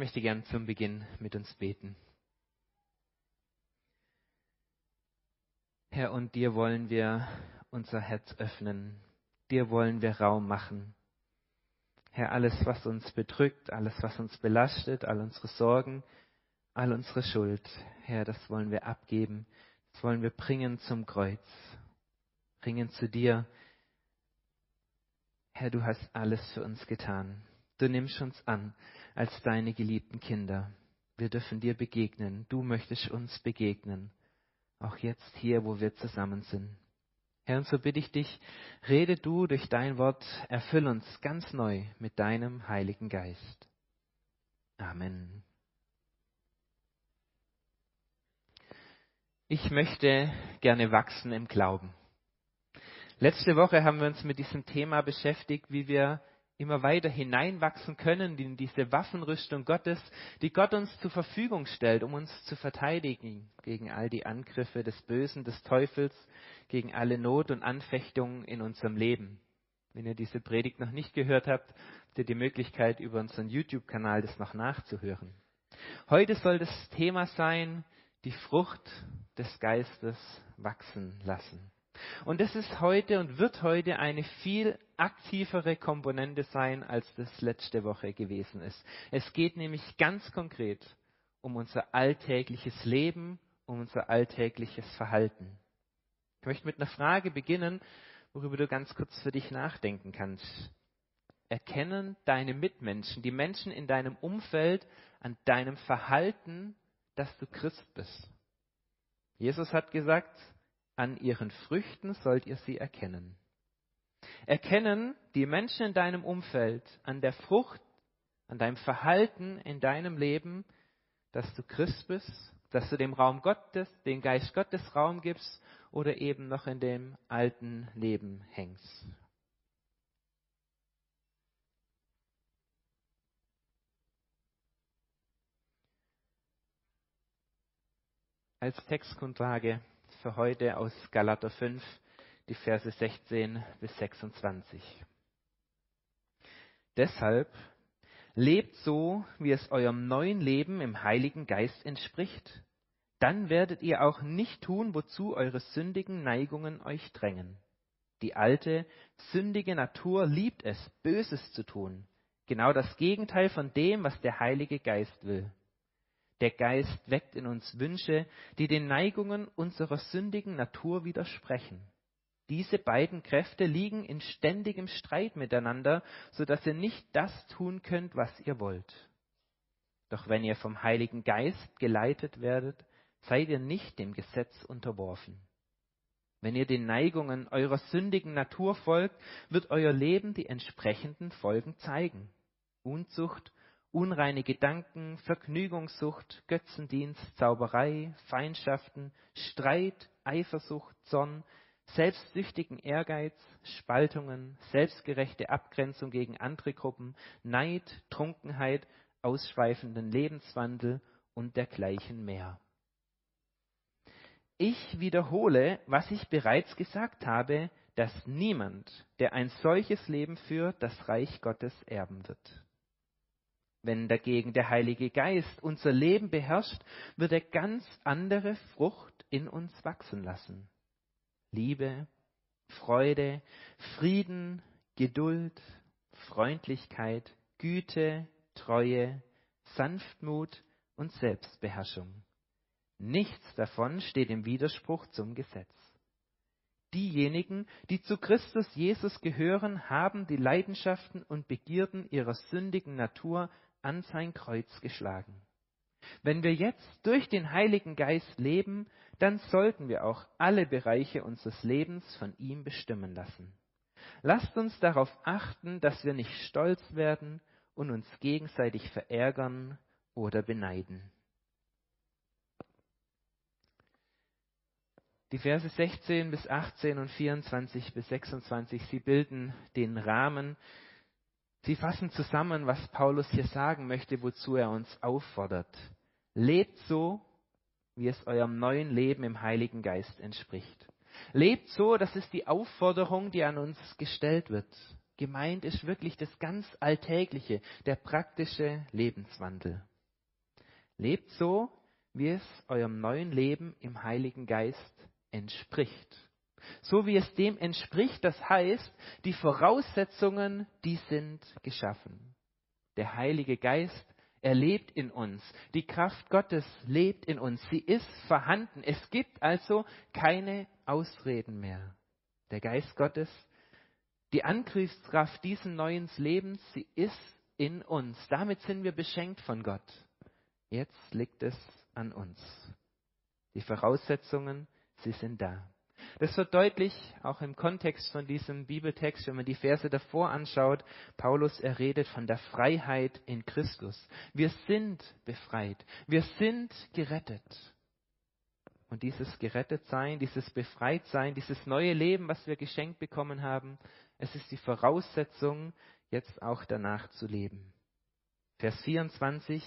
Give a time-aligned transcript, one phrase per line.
[0.00, 1.94] möchte gern zum Beginn mit uns beten.
[5.90, 7.28] Herr, und dir wollen wir
[7.70, 8.98] unser Herz öffnen.
[9.50, 10.94] Dir wollen wir Raum machen.
[12.12, 16.02] Herr, alles, was uns bedrückt, alles, was uns belastet, all unsere Sorgen,
[16.72, 17.68] all unsere Schuld,
[18.04, 19.44] Herr, das wollen wir abgeben.
[19.92, 21.44] Das wollen wir bringen zum Kreuz.
[22.62, 23.44] Bringen zu dir.
[25.52, 27.42] Herr, du hast alles für uns getan.
[27.76, 28.74] Du nimmst uns an
[29.14, 30.70] als deine geliebten Kinder.
[31.16, 32.46] Wir dürfen dir begegnen.
[32.48, 34.10] Du möchtest uns begegnen.
[34.78, 36.70] Auch jetzt hier, wo wir zusammen sind.
[37.44, 38.40] Herr, und so bitte ich dich,
[38.88, 43.68] rede du durch dein Wort, erfüll uns ganz neu mit deinem Heiligen Geist.
[44.78, 45.42] Amen.
[49.48, 51.92] Ich möchte gerne wachsen im Glauben.
[53.18, 56.22] Letzte Woche haben wir uns mit diesem Thema beschäftigt, wie wir
[56.60, 59.98] immer weiter hineinwachsen können in diese Waffenrüstung Gottes,
[60.42, 65.00] die Gott uns zur Verfügung stellt, um uns zu verteidigen gegen all die Angriffe des
[65.02, 66.14] Bösen, des Teufels,
[66.68, 69.40] gegen alle Not und Anfechtungen in unserem Leben.
[69.94, 74.20] Wenn ihr diese Predigt noch nicht gehört habt, habt ihr die Möglichkeit, über unseren YouTube-Kanal
[74.20, 75.32] das noch nachzuhören.
[76.10, 77.84] Heute soll das Thema sein,
[78.24, 78.82] die Frucht
[79.38, 80.18] des Geistes
[80.58, 81.72] wachsen lassen.
[82.24, 87.84] Und das ist heute und wird heute eine viel aktivere Komponente sein, als das letzte
[87.84, 88.84] Woche gewesen ist.
[89.10, 90.84] Es geht nämlich ganz konkret
[91.42, 95.58] um unser alltägliches Leben, um unser alltägliches Verhalten.
[96.40, 97.80] Ich möchte mit einer Frage beginnen,
[98.32, 100.70] worüber du ganz kurz für dich nachdenken kannst.
[101.48, 104.86] Erkennen deine Mitmenschen, die Menschen in deinem Umfeld,
[105.20, 106.74] an deinem Verhalten,
[107.16, 108.30] dass du Christ bist?
[109.38, 110.38] Jesus hat gesagt,
[111.00, 113.34] an ihren Früchten sollt ihr sie erkennen.
[114.44, 117.80] Erkennen die Menschen in deinem Umfeld an der Frucht,
[118.48, 120.62] an deinem Verhalten in deinem Leben,
[121.32, 126.20] dass du Christ bist, dass du dem Raum Gottes, dem Geist Gottes Raum gibst oder
[126.20, 129.06] eben noch in dem alten Leben hängst.
[138.60, 139.80] Als Textgrundlage
[140.22, 141.82] für heute aus Galater 5,
[142.48, 144.82] die Verse 16 bis 26.
[146.96, 147.48] Deshalb
[148.34, 152.62] lebt so, wie es eurem neuen Leben im Heiligen Geist entspricht.
[153.18, 157.56] Dann werdet ihr auch nicht tun, wozu eure sündigen Neigungen euch drängen.
[158.20, 158.84] Die alte,
[159.32, 162.06] sündige Natur liebt es, Böses zu tun.
[162.46, 165.50] Genau das Gegenteil von dem, was der Heilige Geist will.
[166.40, 168.26] Der Geist weckt in uns Wünsche,
[168.58, 171.80] die den Neigungen unserer sündigen Natur widersprechen.
[172.48, 176.02] Diese beiden Kräfte liegen in ständigem Streit miteinander,
[176.32, 178.92] so dass ihr nicht das tun könnt, was ihr wollt.
[180.08, 182.84] Doch wenn ihr vom Heiligen Geist geleitet werdet,
[183.22, 185.40] seid ihr nicht dem Gesetz unterworfen.
[186.40, 189.14] Wenn ihr den Neigungen eurer sündigen Natur folgt,
[189.50, 192.30] wird euer Leben die entsprechenden Folgen zeigen.
[192.82, 193.52] Unzucht,
[193.92, 201.44] unreine Gedanken, Vergnügungssucht, Götzendienst, Zauberei, Feindschaften, Streit, Eifersucht, Zorn,
[201.94, 203.34] selbstsüchtigen Ehrgeiz,
[203.78, 208.86] Spaltungen, selbstgerechte Abgrenzung gegen andere Gruppen, Neid, Trunkenheit,
[209.22, 211.00] ausschweifenden Lebenswandel
[211.34, 212.60] und dergleichen mehr.
[214.56, 221.08] Ich wiederhole, was ich bereits gesagt habe, dass niemand, der ein solches Leben führt, das
[221.08, 222.62] Reich Gottes erben wird.
[223.82, 226.82] Wenn dagegen der Heilige Geist unser Leben beherrscht,
[227.16, 230.68] wird er ganz andere Frucht in uns wachsen lassen.
[231.50, 232.06] Liebe,
[232.68, 233.42] Freude,
[233.96, 234.62] Frieden,
[234.96, 235.60] Geduld,
[236.28, 239.22] Freundlichkeit, Güte, Treue,
[239.76, 240.62] Sanftmut
[240.96, 242.22] und Selbstbeherrschung.
[242.98, 245.72] Nichts davon steht im Widerspruch zum Gesetz.
[246.92, 253.48] Diejenigen, die zu Christus Jesus gehören, haben die Leidenschaften und Begierden ihrer sündigen Natur
[253.82, 255.40] an sein Kreuz geschlagen.
[256.22, 258.86] Wenn wir jetzt durch den Heiligen Geist leben,
[259.18, 263.52] dann sollten wir auch alle Bereiche unseres Lebens von ihm bestimmen lassen.
[264.22, 267.40] Lasst uns darauf achten, dass wir nicht stolz werden
[267.74, 269.78] und uns gegenseitig verärgern
[270.14, 271.10] oder beneiden.
[275.32, 280.56] Die Verse 16 bis 18 und 24 bis 26, sie bilden den Rahmen
[281.62, 285.76] Sie fassen zusammen, was Paulus hier sagen möchte, wozu er uns auffordert.
[286.34, 287.20] Lebt so,
[287.96, 290.86] wie es eurem neuen Leben im Heiligen Geist entspricht.
[291.32, 294.66] Lebt so, das ist die Aufforderung, die an uns gestellt wird.
[295.18, 299.82] Gemeint ist wirklich das ganz Alltägliche, der praktische Lebenswandel.
[300.96, 301.70] Lebt so,
[302.14, 306.29] wie es eurem neuen Leben im Heiligen Geist entspricht.
[306.82, 308.92] So wie es dem entspricht, das heißt,
[309.24, 312.34] die Voraussetzungen, die sind geschaffen.
[312.96, 314.06] Der Heilige Geist,
[314.42, 315.42] er lebt in uns.
[315.74, 317.62] Die Kraft Gottes lebt in uns.
[317.70, 318.82] Sie ist vorhanden.
[318.82, 321.94] Es gibt also keine Ausreden mehr.
[322.50, 323.28] Der Geist Gottes,
[324.32, 328.16] die Angriffskraft diesen neuen Lebens, sie ist in uns.
[328.28, 329.82] Damit sind wir beschenkt von Gott.
[330.70, 331.56] Jetzt liegt es
[331.94, 332.40] an uns.
[333.54, 334.66] Die Voraussetzungen,
[334.98, 335.68] sie sind da.
[336.18, 340.84] Das wird deutlich, auch im Kontext von diesem Bibeltext, wenn man die Verse davor anschaut.
[341.16, 344.08] Paulus, er redet von der Freiheit in Christus.
[344.34, 345.84] Wir sind befreit.
[346.06, 347.42] Wir sind gerettet.
[348.90, 353.78] Und dieses Gerettetsein, dieses Befreitsein, dieses neue Leben, was wir geschenkt bekommen haben,
[354.18, 355.72] es ist die Voraussetzung,
[356.10, 357.72] jetzt auch danach zu leben.
[358.58, 359.64] Vers 24.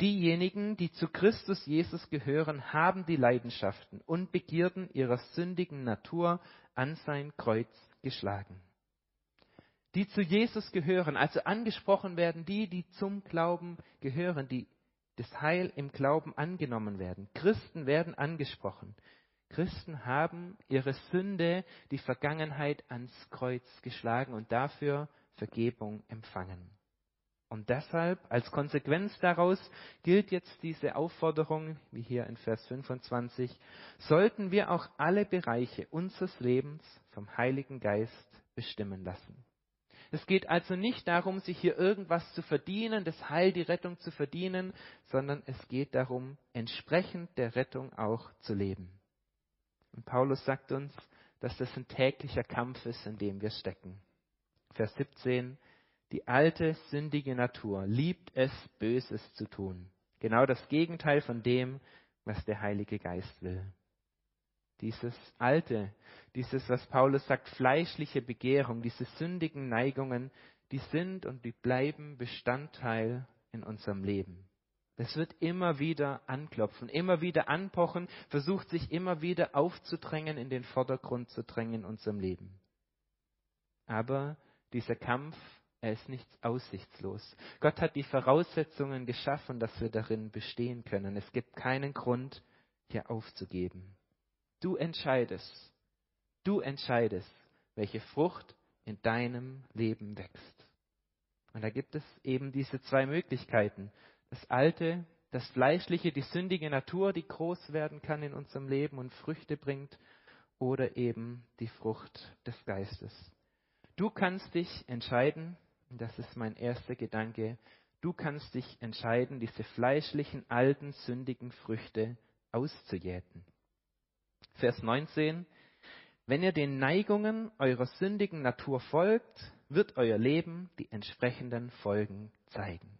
[0.00, 6.40] Diejenigen, die zu Christus Jesus gehören, haben die Leidenschaften und Begierden ihrer sündigen Natur
[6.74, 7.68] an sein Kreuz
[8.02, 8.60] geschlagen.
[9.94, 14.68] Die zu Jesus gehören, also angesprochen werden, die, die zum Glauben gehören, die
[15.16, 17.28] das Heil im Glauben angenommen werden.
[17.34, 18.94] Christen werden angesprochen.
[19.48, 26.70] Christen haben ihre Sünde, die Vergangenheit ans Kreuz geschlagen und dafür Vergebung empfangen.
[27.48, 29.58] Und deshalb, als Konsequenz daraus,
[30.02, 33.50] gilt jetzt diese Aufforderung, wie hier in Vers 25,
[33.98, 39.44] sollten wir auch alle Bereiche unseres Lebens vom Heiligen Geist bestimmen lassen.
[40.10, 44.10] Es geht also nicht darum, sich hier irgendwas zu verdienen, das Heil, die Rettung zu
[44.10, 44.72] verdienen,
[45.06, 48.90] sondern es geht darum, entsprechend der Rettung auch zu leben.
[49.92, 50.94] Und Paulus sagt uns,
[51.40, 54.00] dass das ein täglicher Kampf ist, in dem wir stecken.
[54.74, 55.58] Vers 17,
[56.12, 59.90] die alte, sündige Natur liebt es, Böses zu tun.
[60.20, 61.80] Genau das Gegenteil von dem,
[62.24, 63.64] was der Heilige Geist will.
[64.80, 65.92] Dieses alte,
[66.34, 70.30] dieses, was Paulus sagt, fleischliche Begehrung, diese sündigen Neigungen,
[70.70, 74.48] die sind und die bleiben Bestandteil in unserem Leben.
[74.96, 80.64] Es wird immer wieder anklopfen, immer wieder anpochen, versucht sich immer wieder aufzudrängen, in den
[80.64, 82.60] Vordergrund zu drängen in unserem Leben.
[83.86, 84.36] Aber
[84.72, 85.36] dieser Kampf
[85.80, 87.36] er ist nicht aussichtslos.
[87.60, 91.16] Gott hat die Voraussetzungen geschaffen, dass wir darin bestehen können.
[91.16, 92.42] Es gibt keinen Grund,
[92.88, 93.96] hier aufzugeben.
[94.60, 95.72] Du entscheidest,
[96.42, 97.32] du entscheidest,
[97.76, 100.66] welche Frucht in deinem Leben wächst.
[101.52, 103.92] Und da gibt es eben diese zwei Möglichkeiten.
[104.30, 109.12] Das Alte, das Fleischliche, die sündige Natur, die groß werden kann in unserem Leben und
[109.14, 109.96] Früchte bringt,
[110.58, 113.12] oder eben die Frucht des Geistes.
[113.96, 115.56] Du kannst dich entscheiden,
[115.90, 117.56] das ist mein erster Gedanke,
[118.00, 122.16] du kannst dich entscheiden, diese fleischlichen, alten, sündigen Früchte
[122.52, 123.44] auszujäten.
[124.54, 125.46] Vers 19.
[126.26, 132.98] Wenn ihr den Neigungen eurer sündigen Natur folgt, wird euer Leben die entsprechenden Folgen zeigen.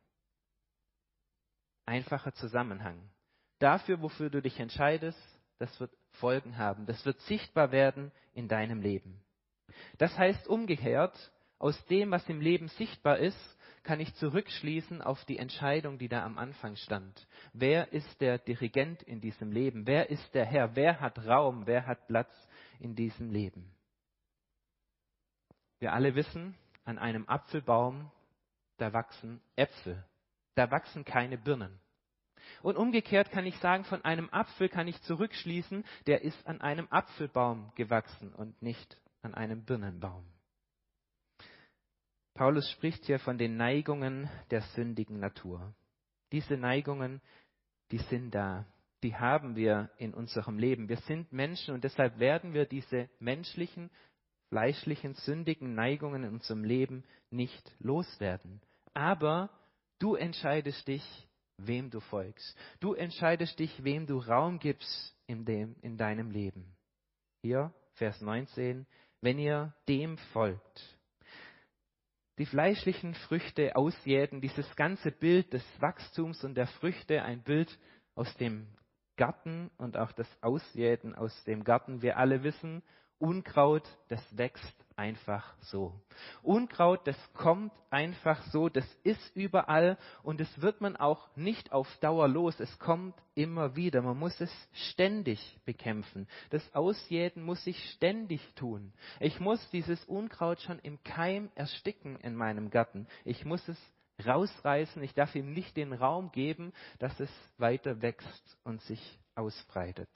[1.85, 2.99] Einfacher Zusammenhang.
[3.59, 5.19] Dafür, wofür du dich entscheidest,
[5.59, 6.87] das wird Folgen haben.
[6.87, 9.21] Das wird sichtbar werden in deinem Leben.
[9.99, 15.39] Das heißt umgekehrt, aus dem, was im Leben sichtbar ist, kann ich zurückschließen auf die
[15.39, 17.27] Entscheidung, die da am Anfang stand.
[17.53, 19.87] Wer ist der Dirigent in diesem Leben?
[19.87, 20.77] Wer ist der Herr?
[20.77, 21.67] Wer hat Raum?
[21.67, 22.31] Wer hat Platz
[22.81, 23.71] in diesem Leben?
[25.79, 28.11] Wir alle wissen, an einem Apfelbaum,
[28.79, 30.05] da wachsen Äpfel.
[30.55, 31.79] Da wachsen keine Birnen.
[32.63, 36.89] Und umgekehrt kann ich sagen, von einem Apfel kann ich zurückschließen, der ist an einem
[36.91, 40.25] Apfelbaum gewachsen und nicht an einem Birnenbaum.
[42.39, 45.75] Paulus spricht hier von den Neigungen der sündigen Natur.
[46.31, 47.21] Diese Neigungen,
[47.91, 48.65] die sind da,
[49.03, 50.89] die haben wir in unserem Leben.
[50.89, 53.91] Wir sind Menschen und deshalb werden wir diese menschlichen,
[54.51, 58.61] fleischlichen, sündigen Neigungen in unserem Leben nicht loswerden.
[58.95, 59.51] Aber
[59.99, 61.03] du entscheidest dich,
[61.57, 62.57] wem du folgst.
[62.79, 66.77] Du entscheidest dich, wem du Raum gibst in, dem, in deinem Leben.
[67.43, 68.87] Hier, Vers 19,
[69.23, 70.98] wenn ihr dem folgt
[72.39, 77.79] die fleischlichen Früchte ausjäten, dieses ganze Bild des Wachstums und der Früchte, ein Bild
[78.15, 78.69] aus dem
[79.17, 82.01] Garten und auch das Ausjäten aus dem Garten.
[82.01, 82.83] Wir alle wissen,
[83.19, 85.95] Unkraut, das wächst einfach so.
[86.43, 91.89] Unkraut, das kommt einfach so, das ist überall und es wird man auch nicht auf
[91.99, 92.59] Dauer los.
[92.59, 94.03] Es kommt immer wieder.
[94.03, 94.51] Man muss es
[94.91, 96.27] ständig bekämpfen.
[96.51, 98.93] Das Ausjäten muss ich ständig tun.
[99.21, 103.07] Ich muss dieses Unkraut schon im Keim ersticken in meinem Garten.
[103.25, 103.79] Ich muss es
[104.27, 105.03] rausreißen.
[105.03, 110.11] Ich darf ihm nicht den Raum geben, dass es weiter wächst und sich ausbreitet.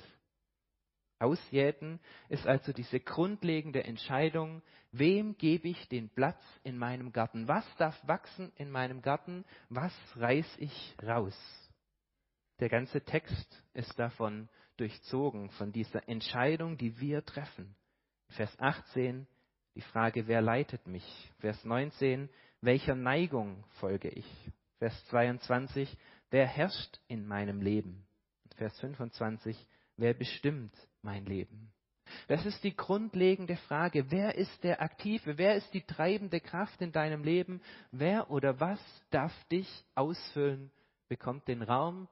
[1.23, 7.49] Ausjäten ist also diese grundlegende Entscheidung, wem gebe ich den Platz in meinem Garten?
[7.49, 9.45] Was darf wachsen in meinem Garten?
[9.69, 11.37] Was reiß ich raus?
[12.61, 17.75] Der ganze Text ist davon durchzogen, von dieser Entscheidung, die wir treffen.
[18.29, 19.26] Vers 18
[19.75, 21.05] die Frage, wer leitet mich?
[21.38, 22.29] Vers 19,
[22.61, 24.26] welcher Neigung folge ich?
[24.79, 25.97] Vers 22,
[26.31, 28.07] wer herrscht in meinem Leben?
[28.57, 29.57] Vers 25,
[29.97, 31.73] wer bestimmt mein Leben?
[32.29, 34.11] Das ist die grundlegende Frage.
[34.11, 35.39] Wer ist der Aktive?
[35.39, 37.61] Wer ist die treibende Kraft in deinem Leben?
[37.91, 38.81] Wer oder was
[39.11, 40.71] darf dich ausfüllen,
[41.09, 42.09] bekommt den Raum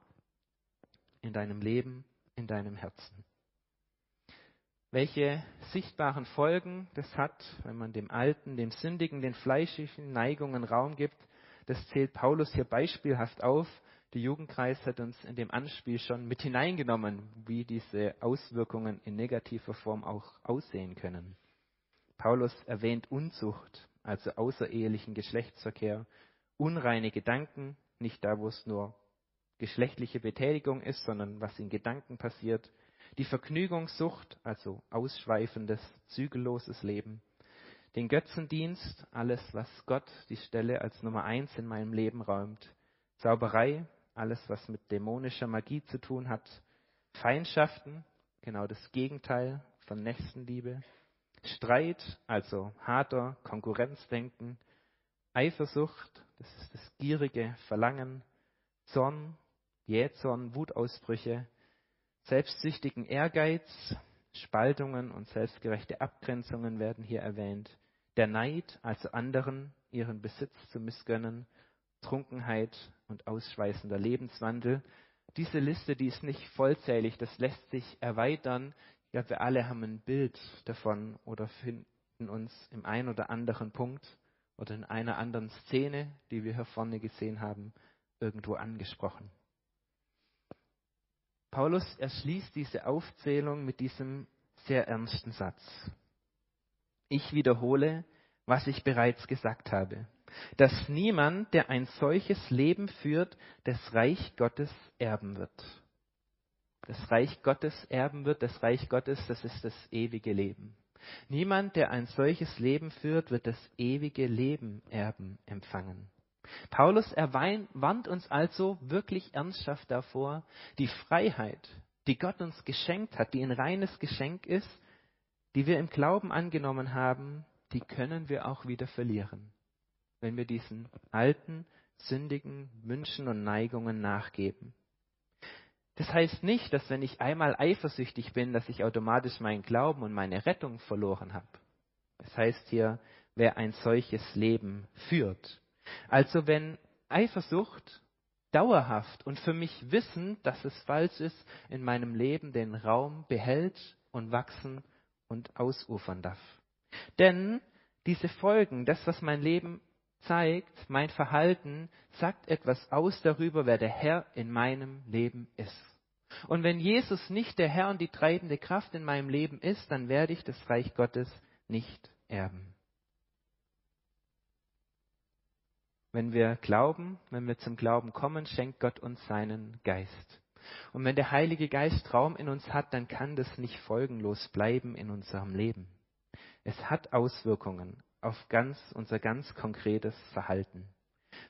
[1.22, 2.04] in deinem Leben,
[2.36, 3.24] in deinem Herzen?
[4.92, 10.96] Welche sichtbaren Folgen das hat, wenn man dem Alten, dem Sündigen, den fleischlichen Neigungen Raum
[10.96, 11.16] gibt,
[11.66, 13.68] das zählt Paulus hier beispielhaft auf
[14.12, 19.74] der Jugendkreis hat uns in dem Anspiel schon mit hineingenommen, wie diese Auswirkungen in negativer
[19.74, 21.36] Form auch aussehen können.
[22.18, 26.06] Paulus erwähnt Unzucht, also außerehelichen Geschlechtsverkehr,
[26.56, 28.94] unreine Gedanken, nicht da, wo es nur
[29.58, 32.68] geschlechtliche Betätigung ist, sondern was in Gedanken passiert,
[33.18, 37.22] die Vergnügungssucht, also ausschweifendes, zügelloses Leben,
[37.96, 42.74] den Götzendienst, alles, was Gott die Stelle als Nummer eins in meinem Leben räumt,
[43.18, 43.84] Zauberei,
[44.20, 46.62] alles, was mit dämonischer Magie zu tun hat.
[47.14, 48.04] Feindschaften,
[48.42, 50.82] genau das Gegenteil von Nächstenliebe.
[51.42, 54.58] Streit, also harter Konkurrenzdenken.
[55.32, 58.22] Eifersucht, das ist das gierige Verlangen.
[58.86, 59.36] Zorn,
[59.86, 61.46] Jähzorn, Wutausbrüche.
[62.24, 63.66] Selbstsüchtigen Ehrgeiz,
[64.34, 67.70] Spaltungen und selbstgerechte Abgrenzungen werden hier erwähnt.
[68.18, 71.46] Der Neid, also anderen ihren Besitz zu missgönnen.
[72.02, 72.76] Trunkenheit
[73.10, 74.82] und ausschweißender Lebenswandel.
[75.36, 78.74] Diese Liste, die ist nicht vollzählig, das lässt sich erweitern.
[79.06, 81.84] Ich glaube, wir alle haben ein Bild davon oder finden
[82.28, 84.06] uns im einen oder anderen Punkt
[84.56, 87.72] oder in einer anderen Szene, die wir hier vorne gesehen haben,
[88.20, 89.30] irgendwo angesprochen.
[91.50, 94.26] Paulus erschließt diese Aufzählung mit diesem
[94.66, 95.60] sehr ernsten Satz.
[97.08, 98.04] Ich wiederhole,
[98.46, 100.06] was ich bereits gesagt habe
[100.56, 105.50] dass niemand, der ein solches Leben führt, das Reich Gottes erben wird.
[106.86, 110.76] Das Reich Gottes erben wird, das Reich Gottes, das ist das ewige Leben.
[111.28, 116.10] Niemand, der ein solches Leben führt, wird das ewige Leben erben empfangen.
[116.70, 120.44] Paulus erwarnt uns also wirklich ernsthaft davor,
[120.78, 121.68] die Freiheit,
[122.06, 124.68] die Gott uns geschenkt hat, die ein reines Geschenk ist,
[125.54, 129.52] die wir im Glauben angenommen haben, die können wir auch wieder verlieren
[130.20, 134.74] wenn wir diesen alten, sündigen Wünschen und Neigungen nachgeben.
[135.96, 140.12] Das heißt nicht, dass wenn ich einmal eifersüchtig bin, dass ich automatisch meinen Glauben und
[140.12, 141.46] meine Rettung verloren habe.
[142.18, 142.98] Das heißt hier,
[143.34, 145.60] wer ein solches Leben führt.
[146.08, 148.02] Also wenn Eifersucht
[148.52, 153.78] dauerhaft und für mich wissen, dass es falsch ist, in meinem Leben den Raum behält
[154.10, 154.82] und wachsen
[155.28, 156.40] und ausufern darf.
[157.18, 157.60] Denn
[158.06, 159.80] diese Folgen, das, was mein Leben
[160.22, 165.96] zeigt, mein Verhalten sagt etwas aus darüber, wer der Herr in meinem Leben ist.
[166.46, 170.08] Und wenn Jesus nicht der Herr und die treibende Kraft in meinem Leben ist, dann
[170.08, 171.28] werde ich das Reich Gottes
[171.68, 172.74] nicht erben.
[176.12, 180.40] Wenn wir glauben, wenn wir zum Glauben kommen, schenkt Gott uns seinen Geist.
[180.92, 184.96] Und wenn der Heilige Geist Raum in uns hat, dann kann das nicht folgenlos bleiben
[184.96, 185.88] in unserem Leben.
[186.64, 190.88] Es hat Auswirkungen auf ganz, unser ganz konkretes Verhalten.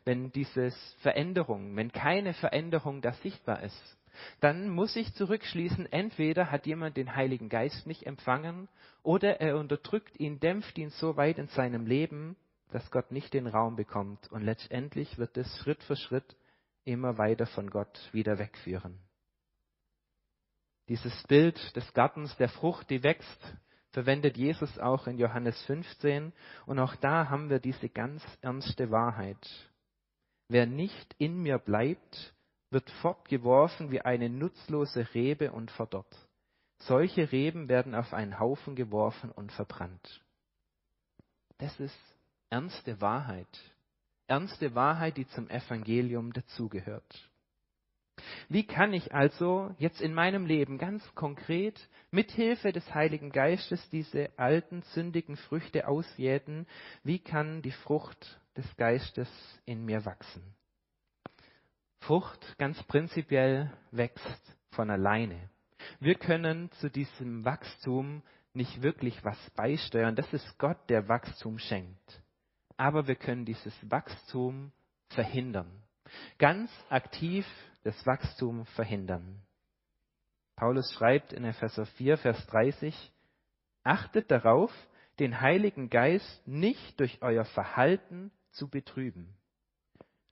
[0.05, 3.99] Wenn diese Veränderung, wenn keine Veränderung da sichtbar ist,
[4.41, 8.69] dann muss ich zurückschließen, entweder hat jemand den Heiligen Geist nicht empfangen
[9.03, 12.37] oder er unterdrückt ihn, dämpft ihn so weit in seinem Leben,
[12.71, 14.31] dass Gott nicht den Raum bekommt.
[14.31, 16.37] Und letztendlich wird es Schritt für Schritt
[16.85, 18.99] immer weiter von Gott wieder wegführen.
[20.89, 23.55] Dieses Bild des Gartens der Frucht, die wächst,
[23.93, 26.33] verwendet Jesus auch in Johannes 15.
[26.67, 29.49] Und auch da haben wir diese ganz ernste Wahrheit.
[30.49, 32.35] Wer nicht in mir bleibt,
[32.71, 36.17] wird fortgeworfen wie eine nutzlose Rebe und verdorrt.
[36.79, 40.25] Solche Reben werden auf einen Haufen geworfen und verbrannt.
[41.59, 41.99] Das ist
[42.49, 43.49] ernste Wahrheit.
[44.27, 47.30] Ernste Wahrheit, die zum Evangelium dazugehört.
[48.49, 54.31] Wie kann ich also jetzt in meinem Leben ganz konkret mithilfe des Heiligen Geistes diese
[54.37, 56.67] alten sündigen Früchte ausjäten?
[57.05, 59.29] Wie kann die Frucht des Geistes
[59.65, 60.43] in mir wachsen?
[62.01, 65.51] Frucht ganz prinzipiell wächst von alleine.
[65.99, 68.23] Wir können zu diesem Wachstum
[68.55, 70.17] nicht wirklich was beisteuern.
[70.17, 72.23] Das ist Gott, der Wachstum schenkt.
[72.77, 74.73] Aber wir können dieses Wachstum
[75.09, 75.71] verhindern.
[76.39, 77.47] Ganz aktiv
[77.83, 79.43] das Wachstum verhindern.
[80.57, 83.13] Paulus schreibt in Epheser 4, Vers 30,
[83.83, 84.73] Achtet darauf,
[85.19, 89.35] den Heiligen Geist nicht durch euer Verhalten zu betrüben.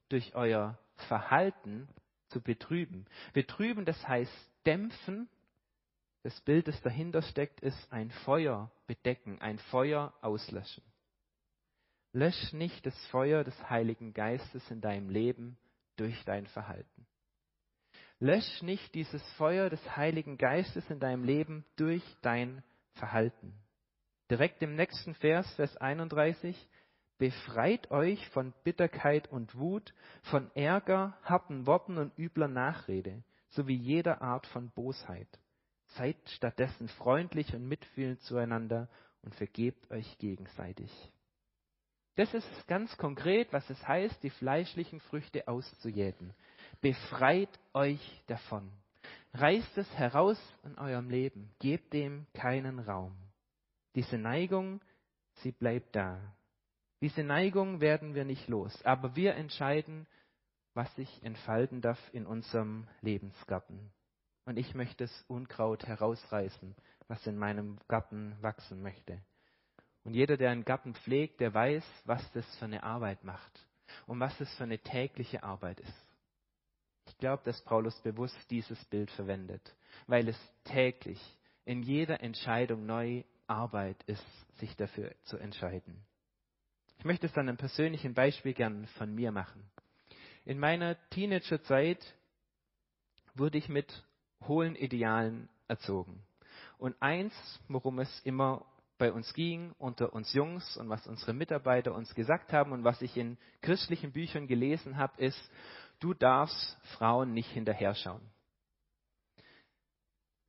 [0.09, 0.79] Durch euer
[1.09, 1.89] Verhalten
[2.29, 3.07] zu betrüben.
[3.33, 4.33] Betrüben, das heißt
[4.67, 5.29] dämpfen.
[6.23, 10.85] Das Bild, das dahinter steckt, ist ein Feuer bedecken, ein Feuer auslöschen.
[12.13, 15.57] Lösch nicht das Feuer des Heiligen Geistes in deinem Leben
[15.97, 17.07] durch dein Verhalten.
[18.21, 23.55] Lösch nicht dieses Feuer des Heiligen Geistes in deinem Leben durch dein Verhalten.
[24.29, 26.69] Direkt im nächsten Vers, Vers 31,
[27.17, 34.21] befreit euch von Bitterkeit und Wut, von Ärger, harten Worten und übler Nachrede, sowie jeder
[34.21, 35.29] Art von Bosheit.
[35.95, 38.89] Seid stattdessen freundlich und mitfühlend zueinander
[39.23, 40.91] und vergebt euch gegenseitig.
[42.17, 46.35] Das ist ganz konkret, was es heißt, die fleischlichen Früchte auszujäten.
[46.81, 48.71] Befreit euch davon.
[49.35, 51.51] Reißt es heraus in eurem Leben.
[51.59, 53.17] Gebt dem keinen Raum.
[53.95, 54.81] Diese Neigung,
[55.43, 56.19] sie bleibt da.
[57.01, 58.85] Diese Neigung werden wir nicht los.
[58.85, 60.07] Aber wir entscheiden,
[60.75, 63.91] was sich entfalten darf in unserem Lebensgarten.
[64.45, 66.75] Und ich möchte das Unkraut herausreißen,
[67.09, 69.21] was in meinem Garten wachsen möchte.
[70.05, 73.67] Und jeder, der einen Garten pflegt, der weiß, was das für eine Arbeit macht
[74.07, 76.08] und was das für eine tägliche Arbeit ist.
[77.19, 79.75] Ich glaube, dass Paulus bewusst dieses Bild verwendet,
[80.07, 81.21] weil es täglich
[81.65, 84.25] in jeder Entscheidung neu Arbeit ist,
[84.61, 86.01] sich dafür zu entscheiden.
[86.97, 89.69] Ich möchte es dann ein persönlichen Beispiel gern von mir machen.
[90.45, 91.99] In meiner Teenagerzeit
[93.35, 94.05] wurde ich mit
[94.47, 96.23] hohen Idealen erzogen.
[96.79, 97.35] Und eins,
[97.67, 98.65] worum es immer
[98.97, 103.03] bei uns ging, unter uns Jungs und was unsere Mitarbeiter uns gesagt haben und was
[103.03, 105.51] ich in christlichen Büchern gelesen habe, ist,
[106.01, 108.23] du darfst Frauen nicht hinterher schauen.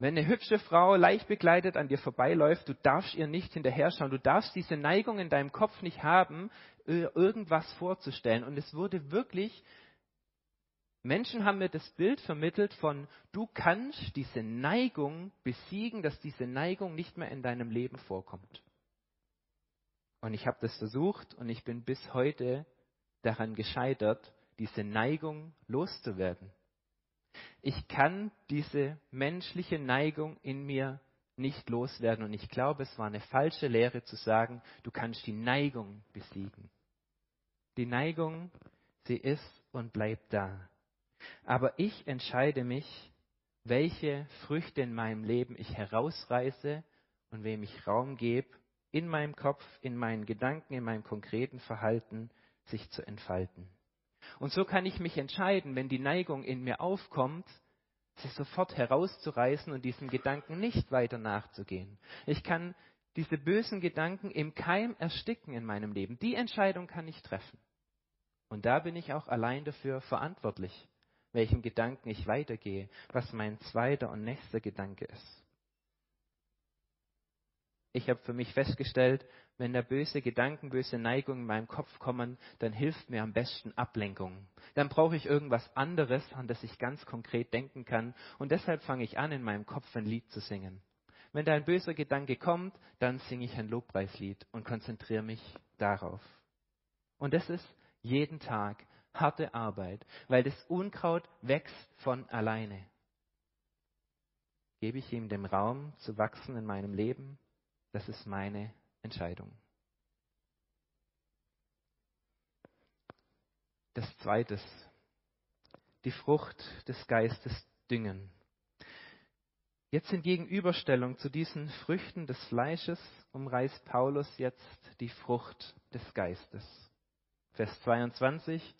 [0.01, 4.11] Wenn eine hübsche Frau leicht bekleidet an dir vorbeiläuft, du darfst ihr nicht hinterher schauen.
[4.11, 6.49] Du darfst diese Neigung in deinem Kopf nicht haben,
[6.85, 8.45] irgendwas vorzustellen.
[8.45, 9.63] Und es wurde wirklich,
[11.03, 16.95] Menschen haben mir das Bild vermittelt von, du kannst diese Neigung besiegen, dass diese Neigung
[16.95, 18.63] nicht mehr in deinem Leben vorkommt.
[20.21, 22.65] Und ich habe das versucht und ich bin bis heute
[23.21, 26.51] daran gescheitert, diese Neigung loszuwerden.
[27.61, 30.99] Ich kann diese menschliche Neigung in mir
[31.39, 32.25] nicht loswerden.
[32.25, 36.69] Und ich glaube, es war eine falsche Lehre zu sagen, du kannst die Neigung besiegen.
[37.77, 38.51] Die Neigung,
[39.05, 40.69] sie ist und bleibt da.
[41.45, 42.85] Aber ich entscheide mich,
[43.63, 46.83] welche Früchte in meinem Leben ich herausreiße
[47.31, 48.47] und wem ich Raum gebe,
[48.91, 52.29] in meinem Kopf, in meinen Gedanken, in meinem konkreten Verhalten
[52.65, 53.67] sich zu entfalten.
[54.39, 57.45] Und so kann ich mich entscheiden, wenn die Neigung in mir aufkommt,
[58.15, 61.97] sie sofort herauszureißen und diesem Gedanken nicht weiter nachzugehen.
[62.25, 62.73] Ich kann
[63.15, 66.17] diese bösen Gedanken im Keim ersticken in meinem Leben.
[66.19, 67.59] Die Entscheidung kann ich treffen.
[68.49, 70.87] Und da bin ich auch allein dafür verantwortlich,
[71.33, 75.43] welchen Gedanken ich weitergehe, was mein zweiter und nächster Gedanke ist.
[77.91, 79.25] Ich habe für mich festgestellt,
[79.57, 83.71] wenn da böse Gedanken, böse Neigungen in meinem Kopf kommen, dann hilft mir am besten
[83.73, 84.47] Ablenkung.
[84.75, 88.13] Dann brauche ich irgendwas anderes, an das ich ganz konkret denken kann.
[88.37, 90.81] Und deshalb fange ich an, in meinem Kopf ein Lied zu singen.
[91.33, 95.41] Wenn da ein böser Gedanke kommt, dann singe ich ein Lobpreislied und konzentriere mich
[95.77, 96.21] darauf.
[97.17, 97.67] Und das ist
[98.01, 102.85] jeden Tag harte Arbeit, weil das Unkraut wächst von alleine.
[104.79, 107.37] Gebe ich ihm den Raum zu wachsen in meinem Leben?
[107.91, 109.51] Das ist meine Entscheidung.
[113.93, 114.59] Das zweite,
[116.05, 117.53] die Frucht des Geistes
[117.89, 118.29] düngen.
[119.91, 122.99] Jetzt in Gegenüberstellung zu diesen Früchten des Fleisches
[123.31, 126.63] umreißt Paulus jetzt die Frucht des Geistes.
[127.53, 128.75] Vers 22.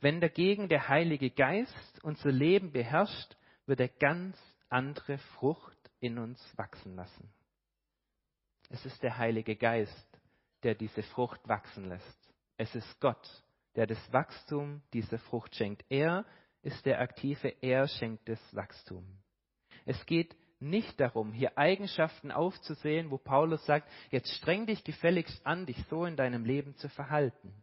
[0.00, 4.36] Wenn dagegen der Heilige Geist unser Leben beherrscht, wird er ganz
[4.68, 7.30] andere Frucht in uns wachsen lassen.
[8.70, 10.20] Es ist der Heilige Geist,
[10.62, 12.34] der diese Frucht wachsen lässt.
[12.56, 13.28] Es ist Gott,
[13.76, 15.84] der das Wachstum dieser Frucht schenkt.
[15.88, 16.24] Er
[16.62, 19.06] ist der Aktive, er schenkt das Wachstum.
[19.84, 25.66] Es geht nicht darum, hier Eigenschaften aufzusehen, wo Paulus sagt, jetzt streng dich gefälligst an,
[25.66, 27.62] dich so in deinem Leben zu verhalten.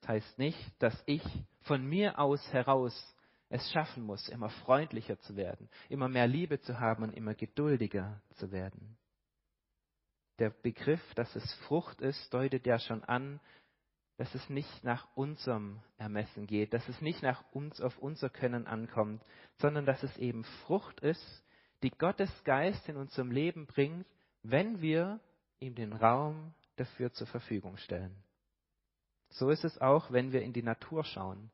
[0.00, 1.22] Das heißt nicht, dass ich
[1.62, 3.14] von mir aus heraus
[3.50, 8.20] es schaffen muss, immer freundlicher zu werden, immer mehr Liebe zu haben und immer geduldiger
[8.34, 8.97] zu werden.
[10.38, 13.40] Der Begriff, dass es Frucht ist, deutet ja schon an,
[14.18, 18.66] dass es nicht nach unserem Ermessen geht, dass es nicht nach uns auf unser Können
[18.66, 19.22] ankommt,
[19.58, 21.44] sondern dass es eben Frucht ist,
[21.82, 24.06] die Gottes Geist in unserem Leben bringt,
[24.42, 25.20] wenn wir
[25.60, 28.14] ihm den Raum dafür zur Verfügung stellen.
[29.30, 31.50] So ist es auch, wenn wir in die Natur schauen.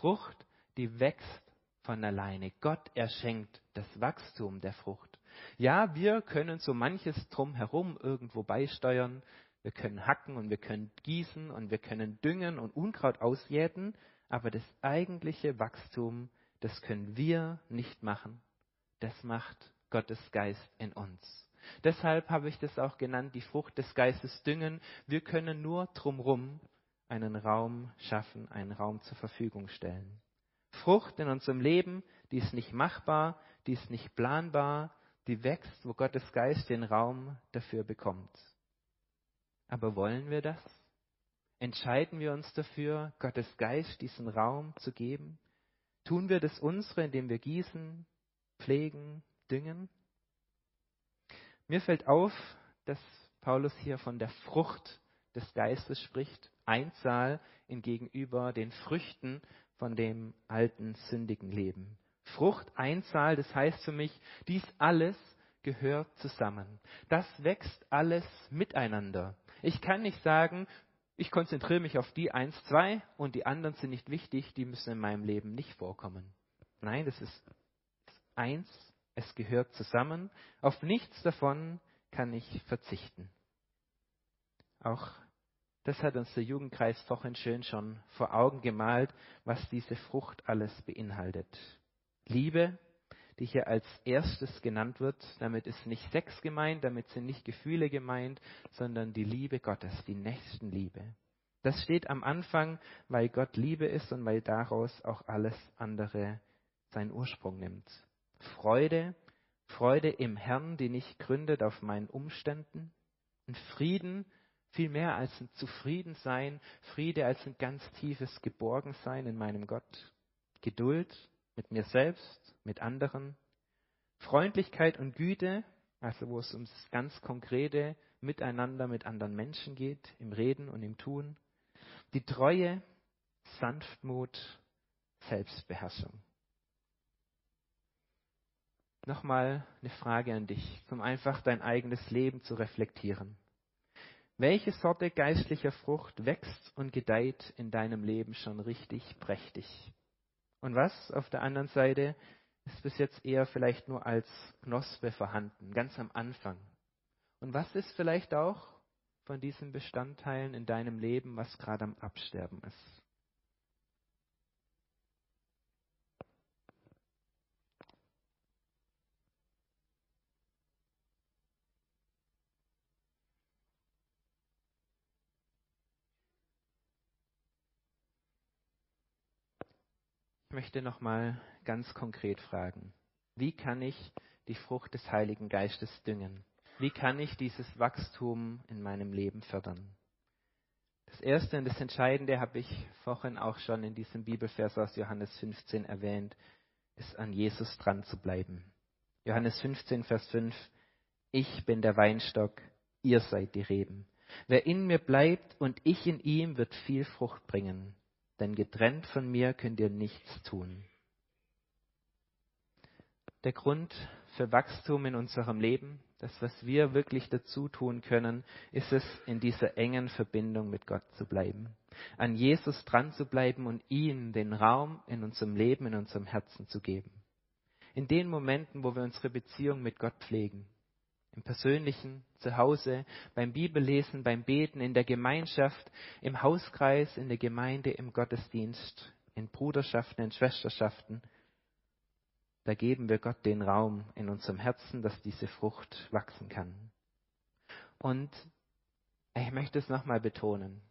[0.00, 1.42] Frucht, die wächst
[1.82, 2.52] von alleine.
[2.60, 5.15] Gott erschenkt das Wachstum der Frucht.
[5.58, 9.22] Ja, wir können so manches drumherum irgendwo beisteuern.
[9.62, 13.96] Wir können hacken und wir können gießen und wir können düngen und Unkraut ausjäten,
[14.28, 16.28] aber das eigentliche Wachstum,
[16.60, 18.40] das können wir nicht machen.
[19.00, 19.56] Das macht
[19.90, 21.48] Gottes Geist in uns.
[21.82, 24.80] Deshalb habe ich das auch genannt, die Frucht des Geistes düngen.
[25.06, 26.60] Wir können nur drumherum
[27.08, 30.20] einen Raum schaffen, einen Raum zur Verfügung stellen.
[30.82, 34.94] Frucht in unserem Leben, die ist nicht machbar, die ist nicht planbar,
[35.26, 38.30] die wächst, wo Gottes Geist den Raum dafür bekommt.
[39.68, 40.60] Aber wollen wir das?
[41.58, 45.38] Entscheiden wir uns dafür, Gottes Geist diesen Raum zu geben?
[46.04, 48.06] Tun wir das unsere, indem wir gießen,
[48.60, 49.88] pflegen, düngen?
[51.66, 52.32] Mir fällt auf,
[52.84, 52.98] dass
[53.40, 55.00] Paulus hier von der Frucht
[55.34, 59.42] des Geistes spricht, Einzahl in gegenüber den Früchten
[59.78, 61.98] von dem alten sündigen Leben.
[62.34, 64.12] Frucht, Einzahl, das heißt für mich,
[64.48, 65.16] dies alles
[65.62, 66.80] gehört zusammen.
[67.08, 69.34] Das wächst alles miteinander.
[69.62, 70.66] Ich kann nicht sagen,
[71.16, 74.92] ich konzentriere mich auf die eins, zwei und die anderen sind nicht wichtig, die müssen
[74.92, 76.32] in meinem Leben nicht vorkommen.
[76.80, 77.42] Nein, das ist
[78.34, 78.68] eins,
[79.14, 80.30] es gehört zusammen.
[80.60, 83.30] Auf nichts davon kann ich verzichten.
[84.80, 85.10] Auch
[85.84, 90.72] das hat uns der Jugendkreis vorhin schön schon vor Augen gemalt, was diese Frucht alles
[90.82, 91.48] beinhaltet.
[92.26, 92.78] Liebe,
[93.38, 97.90] die hier als erstes genannt wird, damit ist nicht Sex gemeint, damit sind nicht Gefühle
[97.90, 98.40] gemeint,
[98.72, 101.02] sondern die Liebe Gottes, die Nächstenliebe.
[101.62, 106.40] Das steht am Anfang, weil Gott Liebe ist und weil daraus auch alles andere
[106.92, 107.90] seinen Ursprung nimmt.
[108.54, 109.14] Freude,
[109.66, 112.92] Freude im Herrn, die nicht gründet auf meinen Umständen.
[113.48, 114.24] Ein Frieden,
[114.70, 116.60] viel mehr als ein Zufriedensein,
[116.94, 120.12] Friede als ein ganz tiefes Geborgensein in meinem Gott.
[120.60, 121.12] Geduld
[121.56, 123.36] mit mir selbst, mit anderen.
[124.18, 125.64] Freundlichkeit und Güte,
[126.00, 130.96] also wo es ums ganz konkrete Miteinander mit anderen Menschen geht, im Reden und im
[130.96, 131.36] Tun.
[132.14, 132.82] Die Treue,
[133.60, 134.38] Sanftmut,
[135.28, 136.12] Selbstbeherrschung.
[139.06, 143.36] Nochmal eine Frage an dich, um einfach dein eigenes Leben zu reflektieren.
[144.36, 149.64] Welche Sorte geistlicher Frucht wächst und gedeiht in deinem Leben schon richtig prächtig?
[150.60, 152.16] Und was auf der anderen Seite
[152.64, 154.26] ist bis jetzt eher vielleicht nur als
[154.62, 156.58] Knospe vorhanden, ganz am Anfang?
[157.40, 158.66] Und was ist vielleicht auch
[159.24, 163.05] von diesen Bestandteilen in deinem Leben, was gerade am Absterben ist?
[180.56, 182.94] Möchte nochmal ganz konkret fragen.
[183.34, 184.10] Wie kann ich
[184.48, 186.46] die Frucht des Heiligen Geistes düngen?
[186.78, 189.94] Wie kann ich dieses Wachstum in meinem Leben fördern?
[191.04, 195.30] Das Erste und das Entscheidende habe ich vorhin auch schon in diesem Bibelvers aus Johannes
[195.40, 196.34] 15 erwähnt,
[196.96, 198.64] ist an Jesus dran zu bleiben.
[199.26, 200.54] Johannes 15, Vers 5.
[201.32, 202.62] Ich bin der Weinstock,
[203.02, 204.06] ihr seid die Reben.
[204.46, 207.94] Wer in mir bleibt und ich in ihm, wird viel Frucht bringen
[208.40, 210.84] denn getrennt von mir könnt ihr nichts tun.
[213.44, 213.94] Der Grund
[214.36, 219.40] für Wachstum in unserem Leben, das, was wir wirklich dazu tun können, ist es, in
[219.40, 221.68] dieser engen Verbindung mit Gott zu bleiben,
[222.16, 226.66] an Jesus dran zu bleiben und ihm den Raum in unserem Leben, in unserem Herzen
[226.68, 227.10] zu geben.
[227.94, 230.66] In den Momenten, wo wir unsere Beziehung mit Gott pflegen,
[231.36, 235.90] im persönlichen, zu Hause, beim Bibellesen, beim Beten, in der Gemeinschaft,
[236.22, 241.22] im Hauskreis, in der Gemeinde, im Gottesdienst, in Bruderschaften, in Schwesterschaften.
[242.64, 246.90] da geben wir Gott den Raum in unserem Herzen, dass diese Frucht wachsen kann.
[247.98, 248.30] Und
[249.34, 250.82] ich möchte es nochmal betonen.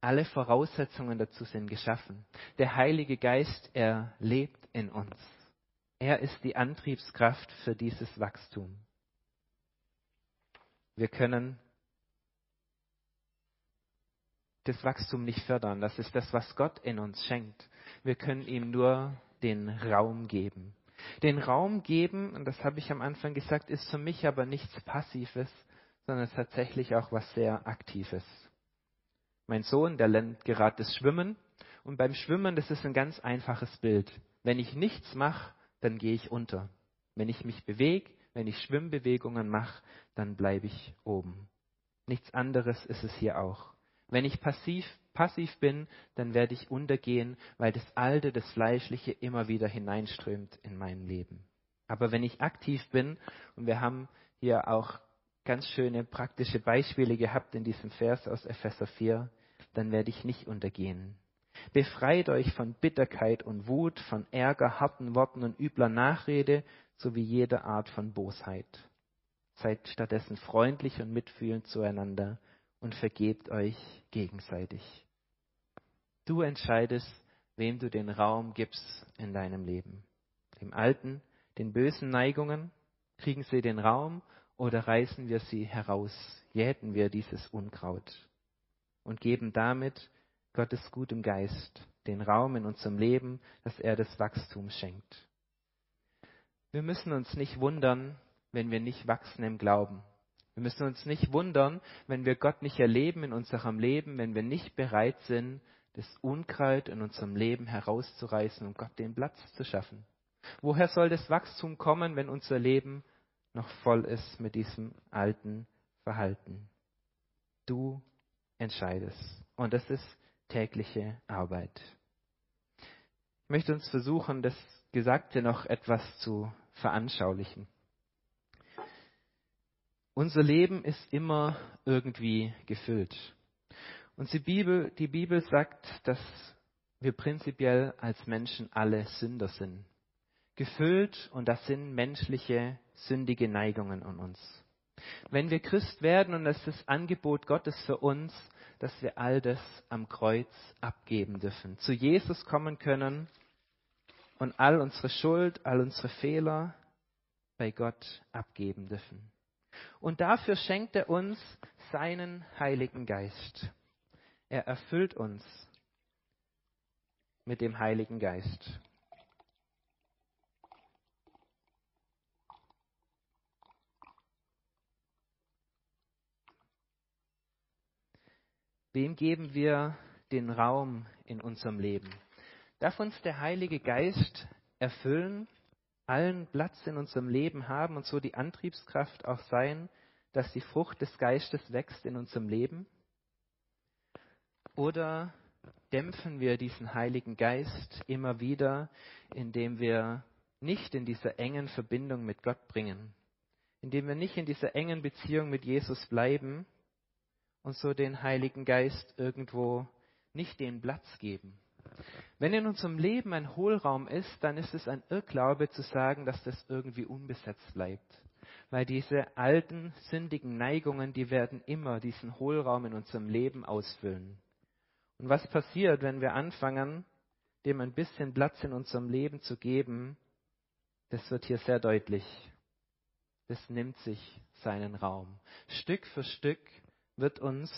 [0.00, 2.24] Alle Voraussetzungen dazu sind geschaffen.
[2.58, 5.16] Der Heilige Geist, er lebt in uns.
[5.98, 8.76] Er ist die Antriebskraft für dieses Wachstum.
[10.96, 11.58] Wir können
[14.64, 15.80] das Wachstum nicht fördern.
[15.80, 17.68] Das ist das, was Gott in uns schenkt.
[18.04, 20.74] Wir können ihm nur den Raum geben.
[21.22, 24.80] Den Raum geben, und das habe ich am Anfang gesagt, ist für mich aber nichts
[24.82, 25.50] Passives,
[26.06, 28.24] sondern tatsächlich auch was sehr Aktives.
[29.48, 31.36] Mein Sohn, der lernt gerade das Schwimmen,
[31.84, 34.12] und beim Schwimmen, das ist ein ganz einfaches Bild.
[34.44, 36.68] Wenn ich nichts mache, dann gehe ich unter.
[37.16, 39.82] Wenn ich mich bewege, wenn ich Schwimmbewegungen mache,
[40.14, 41.48] dann bleibe ich oben.
[42.06, 43.72] Nichts anderes ist es hier auch.
[44.08, 49.48] Wenn ich passiv, passiv bin, dann werde ich untergehen, weil das Alte, das Fleischliche immer
[49.48, 51.44] wieder hineinströmt in mein Leben.
[51.86, 53.18] Aber wenn ich aktiv bin,
[53.56, 54.08] und wir haben
[54.40, 54.98] hier auch
[55.44, 59.30] ganz schöne praktische Beispiele gehabt in diesem Vers aus Epheser 4,
[59.74, 61.16] dann werde ich nicht untergehen.
[61.72, 66.64] Befreit euch von Bitterkeit und Wut, von Ärger, harten Worten und übler Nachrede
[66.96, 68.88] sowie jeder Art von Bosheit.
[69.54, 72.38] Seid stattdessen freundlich und mitfühlend zueinander
[72.80, 73.76] und vergebt euch
[74.10, 74.82] gegenseitig.
[76.24, 77.12] Du entscheidest,
[77.56, 80.02] wem du den Raum gibst in deinem Leben.
[80.60, 81.20] Dem Alten,
[81.58, 82.70] den bösen Neigungen,
[83.18, 84.22] kriegen sie den Raum
[84.56, 86.12] oder reißen wir sie heraus,
[86.52, 88.28] jäten wir dieses Unkraut
[89.04, 90.10] und geben damit
[90.52, 95.26] Gottes gutem Geist den Raum in unserem Leben, dass er das Wachstum schenkt.
[96.72, 98.16] Wir müssen uns nicht wundern,
[98.52, 100.02] wenn wir nicht wachsen im Glauben.
[100.54, 104.42] Wir müssen uns nicht wundern, wenn wir Gott nicht erleben in unserem Leben, wenn wir
[104.42, 105.60] nicht bereit sind,
[105.94, 110.06] das Unkraut in unserem Leben herauszureißen und Gott den Platz zu schaffen.
[110.62, 113.04] Woher soll das Wachstum kommen, wenn unser Leben
[113.52, 115.66] noch voll ist mit diesem alten
[116.04, 116.68] Verhalten?
[117.66, 118.00] Du
[118.56, 119.44] entscheidest.
[119.56, 120.04] Und das ist
[120.48, 121.80] tägliche Arbeit.
[122.78, 124.56] Ich möchte uns versuchen, das
[124.92, 126.50] Gesagte noch etwas zu
[126.82, 127.66] veranschaulichen.
[130.14, 133.16] Unser Leben ist immer irgendwie gefüllt.
[134.16, 136.20] Und die Bibel, die Bibel sagt, dass
[137.00, 139.84] wir prinzipiell als Menschen alle Sünder sind.
[140.56, 144.38] Gefüllt und das sind menschliche, sündige Neigungen an uns.
[145.30, 148.34] Wenn wir Christ werden und das ist das Angebot Gottes für uns,
[148.78, 153.28] dass wir all das am Kreuz abgeben dürfen, zu Jesus kommen können
[154.42, 156.74] und all unsere Schuld, all unsere Fehler
[157.58, 159.30] bei Gott abgeben dürfen.
[160.00, 161.38] Und dafür schenkt er uns
[161.92, 163.70] seinen Heiligen Geist.
[164.48, 165.44] Er erfüllt uns
[167.44, 168.80] mit dem Heiligen Geist.
[178.92, 179.96] Wem geben wir
[180.32, 182.10] den Raum in unserem Leben?
[182.82, 184.48] Darf uns der Heilige Geist
[184.80, 185.46] erfüllen
[186.06, 189.88] allen Platz in unserem Leben haben und so die Antriebskraft auch sein,
[190.32, 192.86] dass die Frucht des Geistes wächst in unserem Leben?
[194.74, 195.32] Oder
[195.92, 198.90] dämpfen wir diesen Heiligen Geist immer wieder,
[199.32, 200.24] indem wir
[200.58, 203.14] nicht in dieser engen Verbindung mit Gott bringen,
[203.80, 206.66] indem wir nicht in dieser engen Beziehung mit Jesus bleiben
[207.62, 209.86] und so den Heiligen Geist irgendwo
[210.32, 211.56] nicht den Platz geben?
[212.38, 216.42] Wenn in unserem Leben ein Hohlraum ist, dann ist es ein Irrglaube zu sagen, dass
[216.44, 218.22] das irgendwie unbesetzt bleibt.
[218.70, 224.38] Weil diese alten, sündigen Neigungen, die werden immer diesen Hohlraum in unserem Leben ausfüllen.
[225.18, 227.04] Und was passiert, wenn wir anfangen,
[227.64, 230.16] dem ein bisschen Platz in unserem Leben zu geben,
[231.10, 232.24] das wird hier sehr deutlich.
[233.46, 235.38] Das nimmt sich seinen Raum.
[235.68, 236.60] Stück für Stück
[237.16, 237.70] wird uns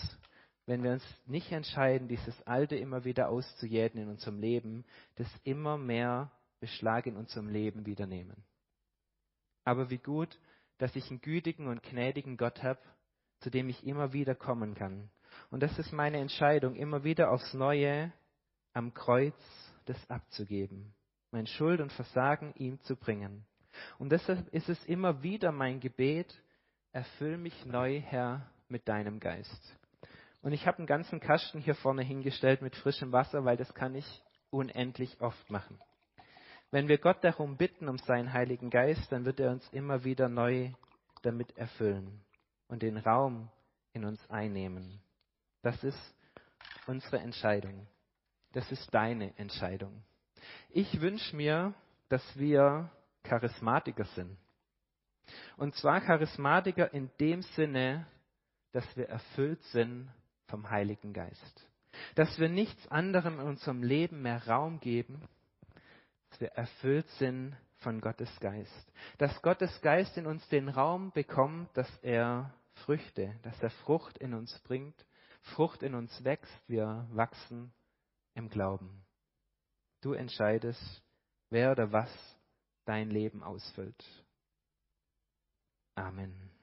[0.66, 4.84] wenn wir uns nicht entscheiden, dieses Alte immer wieder auszujäten in unserem Leben,
[5.16, 8.42] das immer mehr Beschlag in unserem Leben wieder nehmen.
[9.64, 10.38] Aber wie gut,
[10.78, 12.80] dass ich einen gütigen und gnädigen Gott habe,
[13.40, 15.10] zu dem ich immer wieder kommen kann.
[15.50, 18.12] Und das ist meine Entscheidung, immer wieder aufs Neue
[18.72, 19.34] am Kreuz
[19.84, 20.94] das abzugeben,
[21.30, 23.44] mein Schuld und Versagen ihm zu bringen.
[23.98, 26.42] Und deshalb ist es immer wieder mein Gebet,
[26.92, 29.78] erfüll mich neu, Herr, mit deinem Geist.
[30.44, 33.94] Und ich habe einen ganzen Kasten hier vorne hingestellt mit frischem Wasser, weil das kann
[33.94, 35.80] ich unendlich oft machen.
[36.70, 40.28] Wenn wir Gott darum bitten, um seinen Heiligen Geist, dann wird er uns immer wieder
[40.28, 40.70] neu
[41.22, 42.20] damit erfüllen
[42.68, 43.48] und den Raum
[43.94, 45.00] in uns einnehmen.
[45.62, 46.14] Das ist
[46.86, 47.86] unsere Entscheidung.
[48.52, 50.04] Das ist deine Entscheidung.
[50.68, 51.72] Ich wünsche mir,
[52.10, 52.90] dass wir
[53.22, 54.36] Charismatiker sind.
[55.56, 58.06] Und zwar Charismatiker in dem Sinne,
[58.72, 60.12] dass wir erfüllt sind
[60.46, 61.68] vom Heiligen Geist.
[62.14, 65.22] Dass wir nichts anderem in unserem Leben mehr Raum geben,
[66.30, 68.92] dass wir erfüllt sind von Gottes Geist.
[69.18, 72.52] Dass Gottes Geist in uns den Raum bekommt, dass er
[72.84, 75.06] Früchte, dass er Frucht in uns bringt,
[75.54, 77.72] Frucht in uns wächst, wir wachsen
[78.34, 79.04] im Glauben.
[80.00, 81.02] Du entscheidest,
[81.50, 82.10] wer oder was
[82.84, 84.04] dein Leben ausfüllt.
[85.94, 86.53] Amen.